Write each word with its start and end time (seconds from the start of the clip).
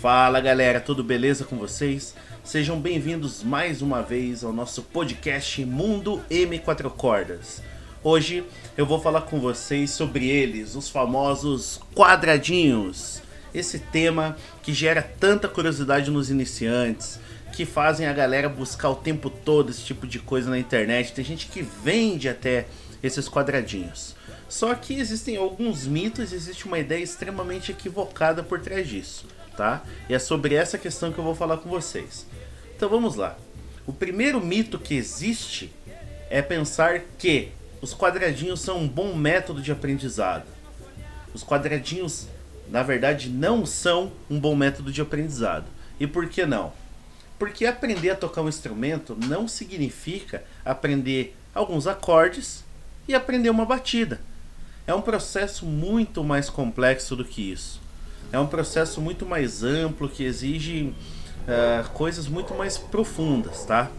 Fala 0.00 0.40
galera, 0.40 0.78
tudo 0.78 1.02
beleza 1.02 1.46
com 1.46 1.56
vocês? 1.56 2.14
Sejam 2.44 2.78
bem-vindos 2.78 3.42
mais 3.42 3.80
uma 3.80 4.02
vez 4.02 4.44
ao 4.44 4.52
nosso 4.52 4.82
podcast 4.82 5.64
Mundo 5.64 6.22
M4 6.30 6.90
Cordas. 6.90 7.62
Hoje 8.04 8.44
eu 8.76 8.84
vou 8.84 9.00
falar 9.00 9.22
com 9.22 9.40
vocês 9.40 9.90
sobre 9.90 10.28
eles, 10.28 10.74
os 10.74 10.90
famosos 10.90 11.80
quadradinhos. 11.94 13.22
Esse 13.54 13.78
tema 13.78 14.36
que 14.62 14.74
gera 14.74 15.00
tanta 15.00 15.48
curiosidade 15.48 16.10
nos 16.10 16.30
iniciantes, 16.30 17.18
que 17.54 17.64
fazem 17.64 18.06
a 18.06 18.12
galera 18.12 18.50
buscar 18.50 18.90
o 18.90 18.96
tempo 18.96 19.30
todo 19.30 19.70
esse 19.70 19.80
tipo 19.82 20.06
de 20.06 20.18
coisa 20.18 20.50
na 20.50 20.58
internet. 20.58 21.14
Tem 21.14 21.24
gente 21.24 21.46
que 21.46 21.62
vende 21.62 22.28
até 22.28 22.66
esses 23.02 23.30
quadradinhos. 23.30 24.14
Só 24.48 24.74
que 24.74 24.94
existem 24.94 25.36
alguns 25.36 25.86
mitos, 25.86 26.32
existe 26.32 26.66
uma 26.66 26.78
ideia 26.78 27.02
extremamente 27.02 27.72
equivocada 27.72 28.42
por 28.42 28.60
trás 28.60 28.86
disso, 28.86 29.26
tá? 29.56 29.82
E 30.08 30.14
é 30.14 30.18
sobre 30.18 30.54
essa 30.54 30.78
questão 30.78 31.12
que 31.12 31.18
eu 31.18 31.24
vou 31.24 31.34
falar 31.34 31.56
com 31.58 31.68
vocês. 31.68 32.26
Então 32.76 32.88
vamos 32.88 33.14
lá. 33.14 33.36
O 33.86 33.92
primeiro 33.92 34.40
mito 34.40 34.78
que 34.78 34.94
existe 34.94 35.72
é 36.28 36.42
pensar 36.42 37.00
que 37.18 37.50
os 37.80 37.94
quadradinhos 37.94 38.60
são 38.60 38.78
um 38.78 38.88
bom 38.88 39.14
método 39.14 39.62
de 39.62 39.70
aprendizado. 39.70 40.44
Os 41.32 41.44
quadradinhos, 41.44 42.26
na 42.68 42.82
verdade, 42.82 43.28
não 43.28 43.64
são 43.64 44.12
um 44.28 44.38
bom 44.38 44.54
método 44.56 44.90
de 44.90 45.00
aprendizado. 45.00 45.66
E 46.00 46.06
por 46.06 46.28
que 46.28 46.44
não? 46.44 46.72
Porque 47.38 47.66
aprender 47.66 48.10
a 48.10 48.16
tocar 48.16 48.42
um 48.42 48.48
instrumento 48.48 49.16
não 49.26 49.46
significa 49.46 50.42
aprender 50.64 51.36
alguns 51.54 51.86
acordes 51.86 52.64
e 53.06 53.14
aprender 53.14 53.50
uma 53.50 53.64
batida. 53.64 54.20
É 54.86 54.94
um 54.94 55.02
processo 55.02 55.66
muito 55.66 56.24
mais 56.24 56.48
complexo 56.48 57.14
do 57.14 57.24
que 57.24 57.52
isso. 57.52 57.80
É 58.32 58.38
um 58.38 58.46
processo 58.46 59.00
muito 59.00 59.24
mais 59.24 59.62
amplo 59.62 60.08
que 60.08 60.24
exige 60.24 60.94
uh, 61.46 61.88
coisas 61.90 62.26
muito 62.28 62.54
mais 62.54 62.76
profundas, 62.76 63.64
tá? 63.64 63.90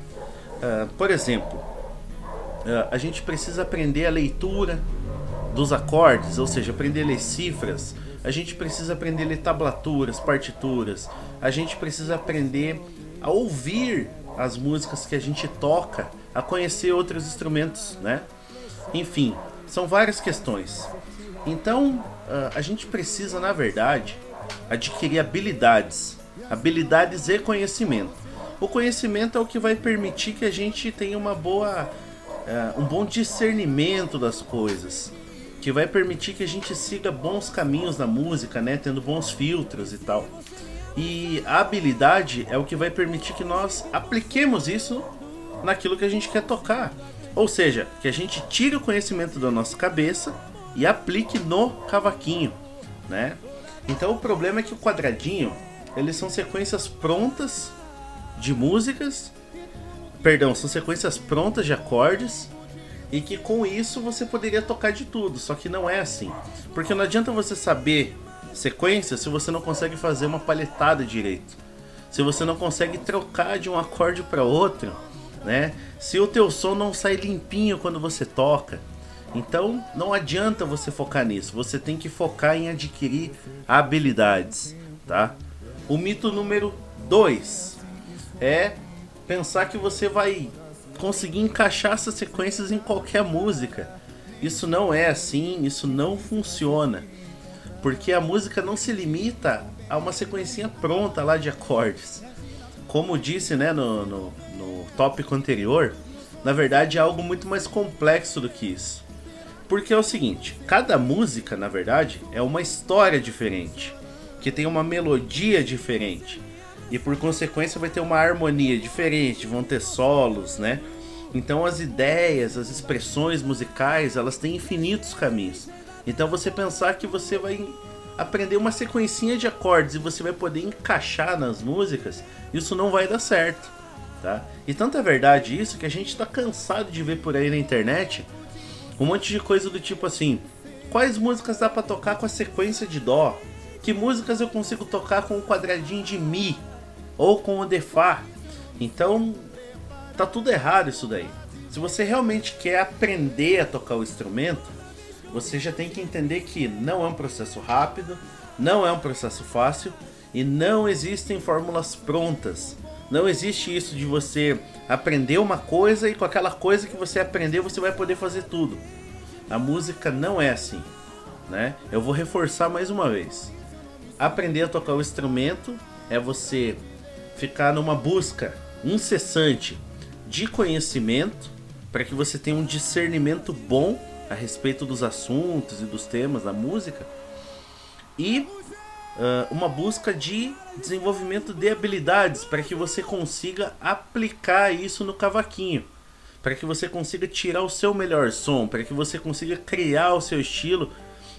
Uh, 0.57 0.87
por 0.97 1.09
exemplo, 1.09 1.57
uh, 1.57 2.87
a 2.91 2.97
gente 2.97 3.21
precisa 3.21 3.61
aprender 3.61 4.05
a 4.05 4.09
leitura 4.09 4.79
dos 5.55 5.73
acordes, 5.73 6.37
ou 6.37 6.45
seja, 6.45 6.71
aprender 6.71 7.03
a 7.03 7.05
ler 7.05 7.19
cifras. 7.19 7.95
A 8.23 8.31
gente 8.31 8.55
precisa 8.55 8.93
aprender 8.93 9.23
a 9.23 9.27
ler 9.27 9.37
tablaturas, 9.37 10.19
partituras. 10.19 11.09
A 11.41 11.49
gente 11.49 11.75
precisa 11.77 12.15
aprender 12.15 12.81
a 13.21 13.31
ouvir 13.31 14.09
as 14.37 14.57
músicas 14.57 15.05
que 15.05 15.15
a 15.15 15.19
gente 15.19 15.47
toca, 15.47 16.07
a 16.35 16.41
conhecer 16.41 16.91
outros 16.91 17.25
instrumentos, 17.25 17.97
né? 18.01 18.21
Enfim, 18.93 19.35
são 19.65 19.87
várias 19.87 20.19
questões. 20.19 20.87
Então, 21.45 22.03
ah, 22.29 22.51
a 22.55 22.61
gente 22.61 22.85
precisa, 22.85 23.39
na 23.39 23.53
verdade, 23.53 24.17
adquirir 24.69 25.19
habilidades, 25.19 26.17
habilidades 26.49 27.29
e 27.29 27.39
conhecimento. 27.39 28.11
O 28.59 28.67
conhecimento 28.67 29.37
é 29.37 29.41
o 29.41 29.45
que 29.45 29.59
vai 29.59 29.75
permitir 29.75 30.33
que 30.33 30.45
a 30.45 30.51
gente 30.51 30.91
tenha 30.91 31.17
uma 31.17 31.35
boa, 31.35 31.89
ah, 32.47 32.73
um 32.77 32.83
bom 32.83 33.05
discernimento 33.05 34.17
das 34.17 34.41
coisas, 34.41 35.11
que 35.61 35.71
vai 35.71 35.87
permitir 35.87 36.33
que 36.33 36.43
a 36.43 36.47
gente 36.47 36.75
siga 36.75 37.11
bons 37.11 37.49
caminhos 37.49 37.97
na 37.97 38.07
música, 38.07 38.61
né, 38.61 38.77
tendo 38.77 39.01
bons 39.01 39.29
filtros 39.29 39.93
e 39.93 39.97
tal. 39.97 40.25
E 40.95 41.43
a 41.45 41.59
habilidade 41.59 42.47
é 42.49 42.57
o 42.57 42.63
que 42.63 42.75
vai 42.75 42.89
permitir 42.89 43.33
que 43.33 43.43
nós 43.43 43.85
apliquemos 43.93 44.67
isso 44.67 45.03
naquilo 45.63 45.95
que 45.95 46.05
a 46.05 46.09
gente 46.09 46.27
quer 46.29 46.41
tocar. 46.41 46.91
Ou 47.35 47.47
seja, 47.47 47.87
que 48.01 48.07
a 48.07 48.11
gente 48.11 48.41
tire 48.49 48.75
o 48.75 48.79
conhecimento 48.79 49.37
da 49.37 49.51
nossa 49.51 49.77
cabeça 49.77 50.33
e 50.77 50.85
aplique 50.85 51.39
no 51.39 51.71
cavaquinho, 51.87 52.53
né? 53.09 53.35
Então 53.89 54.11
o 54.11 54.19
problema 54.19 54.59
é 54.59 54.63
que 54.63 54.73
o 54.73 54.77
quadradinho, 54.77 55.51
eles 55.95 56.15
são 56.15 56.29
sequências 56.29 56.87
prontas 56.87 57.71
de 58.37 58.53
músicas, 58.53 59.31
perdão, 60.21 60.53
são 60.53 60.69
sequências 60.69 61.17
prontas 61.17 61.65
de 61.65 61.73
acordes 61.73 62.47
e 63.11 63.19
que 63.19 63.37
com 63.37 63.65
isso 63.65 63.99
você 64.01 64.23
poderia 64.23 64.61
tocar 64.61 64.91
de 64.91 65.05
tudo, 65.05 65.39
só 65.39 65.55
que 65.55 65.67
não 65.67 65.89
é 65.89 65.99
assim. 65.99 66.31
Porque 66.75 66.93
não 66.93 67.03
adianta 67.03 67.31
você 67.31 67.55
saber 67.55 68.15
sequência 68.53 69.17
se 69.17 69.29
você 69.29 69.49
não 69.49 69.61
consegue 69.61 69.97
fazer 69.97 70.27
uma 70.27 70.39
palhetada 70.39 71.03
direito. 71.03 71.57
Se 72.11 72.21
você 72.21 72.45
não 72.45 72.55
consegue 72.55 72.99
trocar 72.99 73.57
de 73.57 73.69
um 73.69 73.77
acorde 73.77 74.21
para 74.21 74.43
outro, 74.43 74.95
né? 75.43 75.73
Se 75.99 76.19
o 76.19 76.27
teu 76.27 76.51
som 76.51 76.75
não 76.75 76.93
sai 76.93 77.15
limpinho 77.15 77.79
quando 77.79 77.99
você 77.99 78.25
toca, 78.25 78.79
então 79.35 79.83
não 79.95 80.13
adianta 80.13 80.65
você 80.65 80.91
focar 80.91 81.25
nisso. 81.25 81.53
Você 81.53 81.77
tem 81.77 81.97
que 81.97 82.09
focar 82.09 82.55
em 82.55 82.69
adquirir 82.69 83.31
habilidades, 83.67 84.75
tá? 85.05 85.35
O 85.87 85.97
mito 85.97 86.31
número 86.31 86.73
2 87.07 87.77
é 88.41 88.73
pensar 89.27 89.67
que 89.67 89.77
você 89.77 90.09
vai 90.09 90.49
conseguir 90.97 91.39
encaixar 91.39 91.93
essas 91.93 92.15
sequências 92.15 92.71
em 92.71 92.79
qualquer 92.79 93.23
música. 93.23 93.89
Isso 94.41 94.67
não 94.67 94.93
é 94.93 95.07
assim, 95.07 95.63
isso 95.65 95.87
não 95.87 96.17
funciona. 96.17 97.03
Porque 97.81 98.11
a 98.11 98.21
música 98.21 98.61
não 98.61 98.75
se 98.75 98.91
limita 98.91 99.63
a 99.89 99.97
uma 99.97 100.11
sequência 100.11 100.67
pronta 100.67 101.23
lá 101.23 101.37
de 101.37 101.49
acordes. 101.49 102.23
Como 102.87 103.17
disse 103.17 103.55
né, 103.55 103.71
no, 103.71 104.05
no, 104.05 104.33
no 104.57 104.85
tópico 104.95 105.35
anterior, 105.35 105.95
na 106.43 106.53
verdade 106.53 106.97
é 106.97 107.01
algo 107.01 107.21
muito 107.21 107.47
mais 107.47 107.67
complexo 107.67 108.41
do 108.41 108.49
que 108.49 108.65
isso. 108.65 109.06
Porque 109.67 109.93
é 109.93 109.97
o 109.97 110.03
seguinte, 110.03 110.57
cada 110.65 110.97
música, 110.97 111.57
na 111.57 111.67
verdade, 111.67 112.21
é 112.31 112.41
uma 112.41 112.61
história 112.61 113.19
diferente, 113.19 113.93
que 114.41 114.51
tem 114.51 114.65
uma 114.65 114.83
melodia 114.83 115.63
diferente. 115.63 116.41
E 116.89 116.97
por 116.97 117.17
consequência 117.17 117.79
vai 117.79 117.89
ter 117.89 117.99
uma 117.99 118.17
harmonia 118.17 118.79
diferente, 118.79 119.45
vão 119.45 119.63
ter 119.63 119.81
solos, 119.81 120.57
né? 120.57 120.79
Então 121.33 121.65
as 121.65 121.81
ideias, 121.81 122.57
as 122.57 122.69
expressões 122.69 123.41
musicais, 123.41 124.15
elas 124.15 124.37
têm 124.37 124.55
infinitos 124.55 125.13
caminhos. 125.13 125.67
Então 126.05 126.29
você 126.29 126.49
pensar 126.49 126.93
que 126.93 127.05
você 127.05 127.37
vai 127.37 127.67
aprender 128.17 128.55
uma 128.55 128.71
sequencinha 128.71 129.37
de 129.37 129.45
acordes 129.47 129.95
e 129.95 129.99
você 129.99 130.23
vai 130.23 130.31
poder 130.31 130.61
encaixar 130.61 131.37
nas 131.37 131.61
músicas, 131.61 132.23
isso 132.53 132.73
não 132.73 132.89
vai 132.89 133.05
dar 133.07 133.19
certo 133.19 133.77
tá? 134.21 134.43
E 134.67 134.73
tanto 134.73 134.97
é 134.97 135.01
verdade 135.01 135.59
isso 135.59 135.77
que 135.77 135.85
a 135.85 135.89
gente 135.89 136.09
está 136.09 136.25
cansado 136.25 136.91
de 136.91 137.03
ver 137.03 137.17
por 137.17 137.35
aí 137.35 137.49
na 137.49 137.57
internet 137.57 138.25
um 138.99 139.05
monte 139.05 139.31
de 139.31 139.39
coisa 139.39 139.69
do 139.69 139.79
tipo 139.79 140.05
assim: 140.05 140.39
quais 140.89 141.17
músicas 141.17 141.59
dá 141.59 141.69
para 141.69 141.83
tocar 141.83 142.17
com 142.17 142.25
a 142.25 142.29
sequência 142.29 142.87
de 142.87 142.99
dó? 142.99 143.39
Que 143.81 143.93
músicas 143.93 144.41
eu 144.41 144.49
consigo 144.49 144.85
tocar 144.85 145.23
com 145.23 145.37
o 145.37 145.41
quadradinho 145.41 146.03
de 146.03 146.17
mi 146.17 146.57
ou 147.17 147.39
com 147.39 147.59
o 147.59 147.65
de 147.65 147.79
fá? 147.79 148.23
Então, 148.79 149.33
tá 150.15 150.25
tudo 150.25 150.51
errado 150.51 150.89
isso 150.89 151.07
daí. 151.07 151.29
Se 151.69 151.79
você 151.79 152.03
realmente 152.03 152.55
quer 152.59 152.79
aprender 152.79 153.59
a 153.59 153.65
tocar 153.65 153.95
o 153.95 154.03
instrumento, 154.03 154.63
você 155.31 155.59
já 155.59 155.71
tem 155.71 155.89
que 155.89 156.01
entender 156.01 156.41
que 156.41 156.67
não 156.67 157.03
é 157.05 157.07
um 157.07 157.13
processo 157.13 157.59
rápido, 157.59 158.17
não 158.57 158.85
é 158.85 158.91
um 158.91 158.99
processo 158.99 159.43
fácil 159.43 159.93
e 160.33 160.43
não 160.43 160.87
existem 160.87 161.39
fórmulas 161.39 161.95
prontas 161.95 162.75
não 163.09 163.27
existe 163.27 163.75
isso 163.75 163.95
de 163.95 164.05
você 164.05 164.59
aprender 164.87 165.37
uma 165.37 165.57
coisa 165.57 166.09
e 166.09 166.15
com 166.15 166.25
aquela 166.25 166.51
coisa 166.51 166.87
que 166.87 166.97
você 166.97 167.19
aprendeu 167.19 167.63
você 167.63 167.79
vai 167.79 167.91
poder 167.91 168.15
fazer 168.15 168.43
tudo. 168.43 168.77
A 169.49 169.57
música 169.57 170.11
não 170.11 170.41
é 170.41 170.49
assim, 170.49 170.81
né? 171.49 171.75
Eu 171.91 172.01
vou 172.01 172.13
reforçar 172.13 172.69
mais 172.69 172.89
uma 172.89 173.09
vez. 173.09 173.51
Aprender 174.19 174.63
a 174.63 174.67
tocar 174.67 174.93
o 174.93 175.01
instrumento 175.01 175.75
é 176.09 176.19
você 176.19 176.75
ficar 177.37 177.73
numa 177.73 177.95
busca 177.95 178.53
incessante 178.83 179.77
de 180.27 180.47
conhecimento 180.47 181.49
para 181.91 182.03
que 182.03 182.13
você 182.13 182.37
tenha 182.37 182.57
um 182.57 182.65
discernimento 182.65 183.53
bom 183.53 183.97
a 184.29 184.33
respeito 184.33 184.85
dos 184.85 185.01
assuntos 185.01 185.81
e 185.81 185.85
dos 185.85 186.05
temas 186.05 186.43
da 186.43 186.51
música 186.51 187.07
e 188.19 188.45
uh, 189.17 189.53
uma 189.53 189.67
busca 189.67 190.13
de 190.13 190.53
desenvolvimento 190.77 191.53
de 191.53 191.69
habilidades 191.69 192.45
para 192.45 192.61
que 192.61 192.75
você 192.75 193.01
consiga 193.01 193.73
aplicar 193.81 194.71
isso 194.71 195.03
no 195.03 195.13
cavaquinho, 195.13 195.83
para 196.41 196.55
que 196.55 196.65
você 196.65 196.87
consiga 196.87 197.27
tirar 197.27 197.63
o 197.63 197.69
seu 197.69 197.93
melhor 197.93 198.31
som, 198.31 198.67
para 198.67 198.83
que 198.83 198.93
você 198.93 199.19
consiga 199.19 199.57
criar 199.57 200.13
o 200.13 200.21
seu 200.21 200.39
estilo 200.39 200.91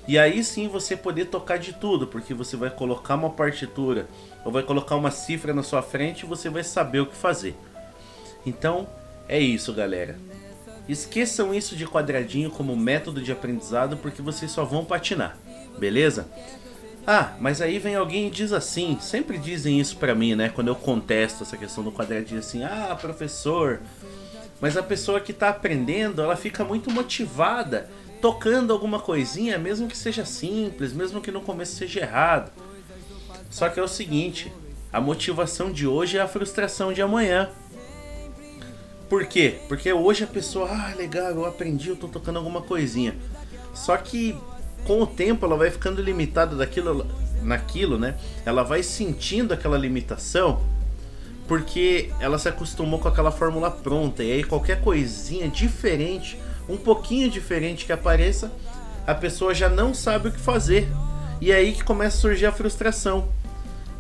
e 0.07 0.19
aí 0.19 0.43
sim 0.43 0.69
você 0.69 0.97
poder 0.97 1.27
tocar 1.27 1.59
de 1.59 1.75
tudo, 1.75 2.07
porque 2.07 2.33
você 2.33 2.57
vai 2.57 2.71
colocar 2.71 3.15
uma 3.15 3.29
partitura 3.29 4.09
ou 4.43 4.51
vai 4.51 4.63
colocar 4.63 4.97
uma 4.97 5.11
cifra 5.11 5.53
na 5.53 5.63
sua 5.63 5.83
frente 5.83 6.23
e 6.23 6.27
você 6.27 6.49
vai 6.49 6.65
saber 6.65 7.01
o 7.01 7.07
que 7.07 7.15
fazer. 7.15 7.55
Então 8.47 8.89
é 9.29 9.39
isso, 9.39 9.73
galera. 9.75 10.19
Esqueçam 10.89 11.53
isso 11.53 11.77
de 11.77 11.87
quadradinho 11.87 12.51
como 12.51 12.75
método 12.75 13.21
de 13.21 13.31
aprendizado 13.31 13.99
porque 13.99 14.23
vocês 14.23 14.51
só 14.51 14.65
vão 14.65 14.83
patinar, 14.83 15.37
beleza? 15.79 16.27
Ah, 17.11 17.33
mas 17.41 17.63
aí 17.63 17.79
vem 17.79 17.95
alguém 17.95 18.27
e 18.27 18.31
diz 18.31 18.53
assim, 18.53 18.99
sempre 19.01 19.39
dizem 19.39 19.81
isso 19.81 19.97
para 19.97 20.15
mim, 20.15 20.35
né? 20.35 20.51
Quando 20.51 20.69
eu 20.69 20.75
contesto 20.75 21.43
essa 21.43 21.57
questão 21.57 21.83
do 21.83 21.91
quadradinho 21.91 22.39
assim, 22.39 22.63
ah, 22.65 22.95
professor, 23.01 23.81
mas 24.61 24.77
a 24.77 24.83
pessoa 24.83 25.19
que 25.19 25.33
tá 25.33 25.49
aprendendo, 25.49 26.21
ela 26.21 26.37
fica 26.37 26.63
muito 26.63 26.91
motivada 26.91 27.89
tocando 28.21 28.75
alguma 28.75 29.01
coisinha, 29.01 29.57
mesmo 29.57 29.89
que 29.89 29.97
seja 29.97 30.27
simples, 30.27 30.93
mesmo 30.93 31.23
que 31.23 31.31
no 31.31 31.41
começo 31.41 31.77
seja 31.77 32.01
errado. 32.01 32.53
Só 33.49 33.71
que 33.71 33.81
é 33.81 33.83
o 33.83 33.89
seguinte, 33.89 34.53
a 34.93 35.01
motivação 35.01 35.73
de 35.73 35.87
hoje 35.87 36.19
é 36.19 36.21
a 36.21 36.29
frustração 36.29 36.93
de 36.93 37.01
amanhã. 37.01 37.49
Por 39.09 39.25
quê? 39.25 39.61
Porque 39.67 39.91
hoje 39.91 40.25
a 40.25 40.27
pessoa, 40.27 40.69
ah, 40.71 40.95
legal, 40.95 41.31
eu 41.31 41.47
aprendi, 41.47 41.89
eu 41.89 41.97
tô 41.97 42.07
tocando 42.07 42.37
alguma 42.37 42.61
coisinha. 42.61 43.17
Só 43.73 43.97
que 43.97 44.37
com 44.85 45.03
o 45.03 45.07
tempo 45.07 45.45
ela 45.45 45.57
vai 45.57 45.71
ficando 45.71 46.01
limitada 46.01 46.57
daquilo 46.57 47.07
naquilo, 47.43 47.99
né? 47.99 48.17
Ela 48.45 48.63
vai 48.63 48.83
sentindo 48.83 49.55
aquela 49.55 49.79
limitação 49.79 50.61
porque 51.47 52.11
ela 52.21 52.39
se 52.39 52.49
acostumou 52.49 52.99
com 52.99 53.09
aquela 53.09 53.31
fórmula 53.31 53.71
pronta 53.71 54.23
e 54.23 54.31
aí 54.31 54.45
qualquer 54.45 54.83
coisinha 54.83 55.49
diferente, 55.49 56.39
um 56.69 56.77
pouquinho 56.77 57.31
diferente 57.31 57.87
que 57.87 57.93
apareça, 57.93 58.53
a 59.07 59.15
pessoa 59.15 59.55
já 59.55 59.71
não 59.71 59.95
sabe 59.95 60.29
o 60.29 60.33
que 60.33 60.39
fazer. 60.39 60.87
E 61.41 61.51
é 61.51 61.57
aí 61.57 61.73
que 61.73 61.83
começa 61.83 62.19
a 62.19 62.21
surgir 62.21 62.45
a 62.45 62.53
frustração. 62.53 63.29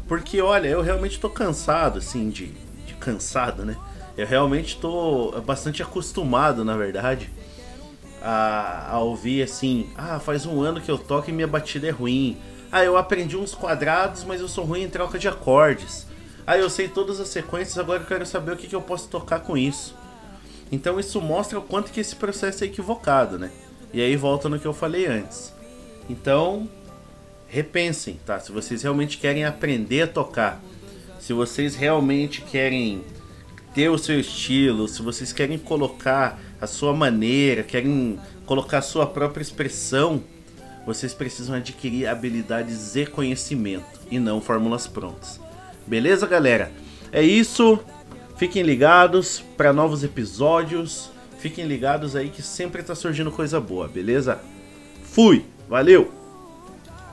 Porque 0.07 0.43
olha, 0.43 0.69
eu 0.69 0.83
realmente 0.83 1.19
tô 1.19 1.31
cansado 1.31 1.99
assim 1.99 2.29
de, 2.29 2.53
de 2.87 2.95
cansado, 2.95 3.65
né? 3.65 3.77
Eu 4.17 4.27
realmente 4.27 4.75
estou 4.75 5.41
bastante 5.41 5.83
acostumado, 5.83 6.65
na 6.65 6.77
verdade, 6.77 7.31
a, 8.23 8.93
a, 8.93 8.99
ouvir 9.01 9.43
assim: 9.43 9.91
ah, 9.97 10.19
faz 10.19 10.47
um 10.47 10.61
ano 10.61 10.81
que 10.81 10.91
eu 10.91 10.99
toco 10.99 11.31
e 11.31 11.33
minha 11.33 11.47
batida 11.47 11.87
é 11.87 11.91
ruim. 11.91 12.37
Ah, 12.71 12.85
eu 12.85 12.97
aprendi 12.97 13.37
uns 13.37 13.55
quadrados, 13.55 14.25
mas 14.25 14.41
eu 14.41 14.49
sou 14.49 14.65
ruim 14.65 14.83
em 14.83 14.89
troca 14.89 15.19
de 15.19 15.29
acordes. 15.29 16.07
Ah, 16.47 16.57
eu 16.57 16.69
sei 16.71 16.89
todas 16.89 17.21
as 17.21 17.29
sequências, 17.29 17.79
agora 17.79 18.03
eu 18.03 18.07
quero 18.07 18.25
saber 18.27 18.53
o 18.53 18.57
que, 18.57 18.67
que 18.67 18.75
eu 18.75 18.81
posso 18.83 19.09
tocar 19.09 19.41
com 19.41 19.57
isso. 19.57 19.95
Então 20.71 20.99
isso 21.01 21.21
mostra 21.21 21.59
o 21.59 21.63
quanto 21.63 21.91
que 21.91 22.01
esse 22.01 22.17
processo 22.17 22.65
é 22.65 22.67
equivocado, 22.67 23.39
né? 23.39 23.51
E 23.93 24.01
aí 24.01 24.17
volta 24.17 24.49
no 24.49 24.59
que 24.59 24.67
eu 24.67 24.75
falei 24.75 25.07
antes. 25.07 25.53
Então, 26.09 26.69
repensem, 27.47 28.21
tá? 28.25 28.39
Se 28.39 28.53
vocês 28.53 28.83
realmente 28.83 29.19
querem 29.19 29.45
aprender 29.45 30.03
a 30.03 30.07
tocar, 30.07 30.63
se 31.19 31.33
vocês 31.33 31.75
realmente 31.75 32.43
querem 32.43 33.03
ter 33.75 33.89
o 33.89 33.99
seu 33.99 34.19
estilo, 34.19 34.89
se 34.89 35.03
vocês 35.03 35.33
querem 35.33 35.59
colocar 35.59 36.41
a 36.61 36.67
sua 36.67 36.93
maneira, 36.93 37.63
querem 37.63 38.19
colocar 38.47 38.79
a 38.79 38.83
sua 38.83 39.07
própria 39.07 39.43
expressão, 39.43 40.23
vocês 40.87 41.13
precisam 41.13 41.55
adquirir 41.55 42.07
habilidades 42.07 42.97
e 42.97 43.05
conhecimento 43.05 44.01
e 44.11 44.19
não 44.19 44.41
fórmulas 44.41 44.87
prontas. 44.87 45.41
Beleza, 45.87 46.27
galera? 46.27 46.73
É 47.13 47.23
isso. 47.23 47.79
Fiquem 48.37 48.63
ligados 48.63 49.43
para 49.57 49.73
novos 49.73 50.03
episódios. 50.03 51.11
Fiquem 51.39 51.67
ligados 51.67 52.17
aí 52.17 52.31
que 52.31 52.43
sempre 52.43 52.83
tá 52.83 52.95
surgindo 52.95 53.31
coisa 53.31 53.61
boa, 53.61 53.87
beleza? 53.87 54.41
Fui. 55.03 55.45
Valeu. 55.69 56.18